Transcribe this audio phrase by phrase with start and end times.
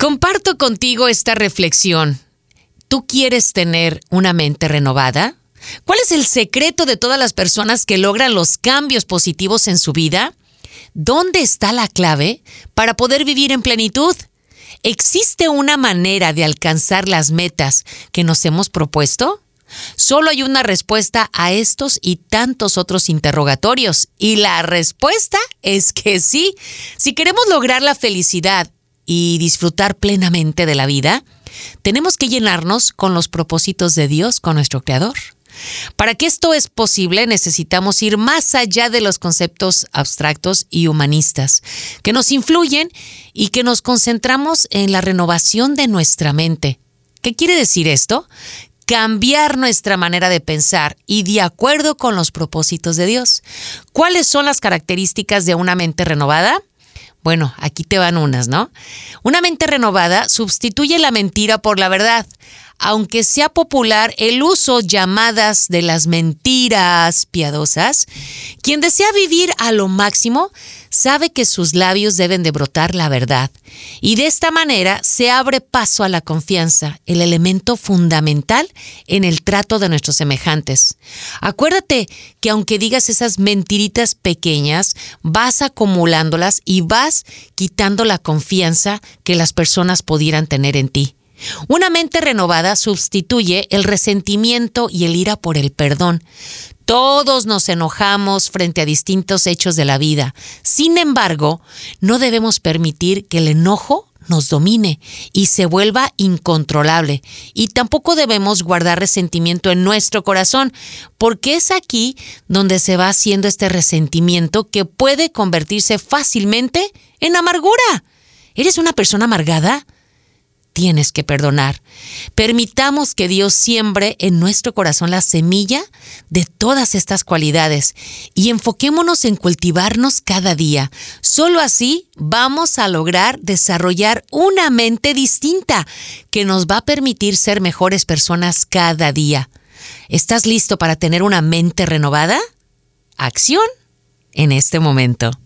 [0.00, 2.18] Comparto contigo esta reflexión.
[2.88, 5.36] ¿Tú quieres tener una mente renovada?
[5.84, 9.92] ¿Cuál es el secreto de todas las personas que logran los cambios positivos en su
[9.92, 10.32] vida?
[10.94, 12.42] ¿Dónde está la clave
[12.72, 14.16] para poder vivir en plenitud?
[14.82, 19.42] ¿Existe una manera de alcanzar las metas que nos hemos propuesto?
[19.96, 24.08] Solo hay una respuesta a estos y tantos otros interrogatorios.
[24.16, 26.54] Y la respuesta es que sí.
[26.96, 28.70] Si queremos lograr la felicidad
[29.12, 31.24] y disfrutar plenamente de la vida,
[31.82, 35.16] tenemos que llenarnos con los propósitos de Dios, con nuestro Creador.
[35.96, 41.64] Para que esto es posible necesitamos ir más allá de los conceptos abstractos y humanistas
[42.04, 42.88] que nos influyen
[43.32, 46.78] y que nos concentramos en la renovación de nuestra mente.
[47.20, 48.28] ¿Qué quiere decir esto?
[48.86, 53.42] Cambiar nuestra manera de pensar y de acuerdo con los propósitos de Dios.
[53.92, 56.62] ¿Cuáles son las características de una mente renovada?
[57.22, 58.70] Bueno, aquí te van unas, ¿no?
[59.22, 62.26] Una mente renovada sustituye la mentira por la verdad.
[62.78, 68.06] Aunque sea popular el uso llamadas de las mentiras piadosas,
[68.62, 70.50] quien desea vivir a lo máximo
[70.90, 73.50] sabe que sus labios deben de brotar la verdad.
[74.00, 78.68] Y de esta manera se abre paso a la confianza, el elemento fundamental
[79.06, 80.98] en el trato de nuestros semejantes.
[81.40, 82.08] Acuérdate
[82.40, 87.24] que aunque digas esas mentiritas pequeñas, vas acumulándolas y vas
[87.54, 91.14] quitando la confianza que las personas pudieran tener en ti.
[91.68, 96.22] Una mente renovada sustituye el resentimiento y el ira por el perdón.
[96.84, 100.34] Todos nos enojamos frente a distintos hechos de la vida.
[100.62, 101.60] Sin embargo,
[102.00, 105.00] no debemos permitir que el enojo nos domine
[105.32, 107.22] y se vuelva incontrolable.
[107.52, 110.72] Y tampoco debemos guardar resentimiento en nuestro corazón,
[111.18, 112.16] porque es aquí
[112.48, 118.04] donde se va haciendo este resentimiento que puede convertirse fácilmente en amargura.
[118.54, 119.86] ¿Eres una persona amargada?
[120.72, 121.82] Tienes que perdonar.
[122.34, 125.82] Permitamos que Dios siembre en nuestro corazón la semilla
[126.28, 127.94] de todas estas cualidades
[128.34, 130.90] y enfoquémonos en cultivarnos cada día.
[131.20, 135.86] Solo así vamos a lograr desarrollar una mente distinta
[136.30, 139.50] que nos va a permitir ser mejores personas cada día.
[140.08, 142.38] ¿Estás listo para tener una mente renovada?
[143.16, 143.62] Acción
[144.32, 145.40] en este momento.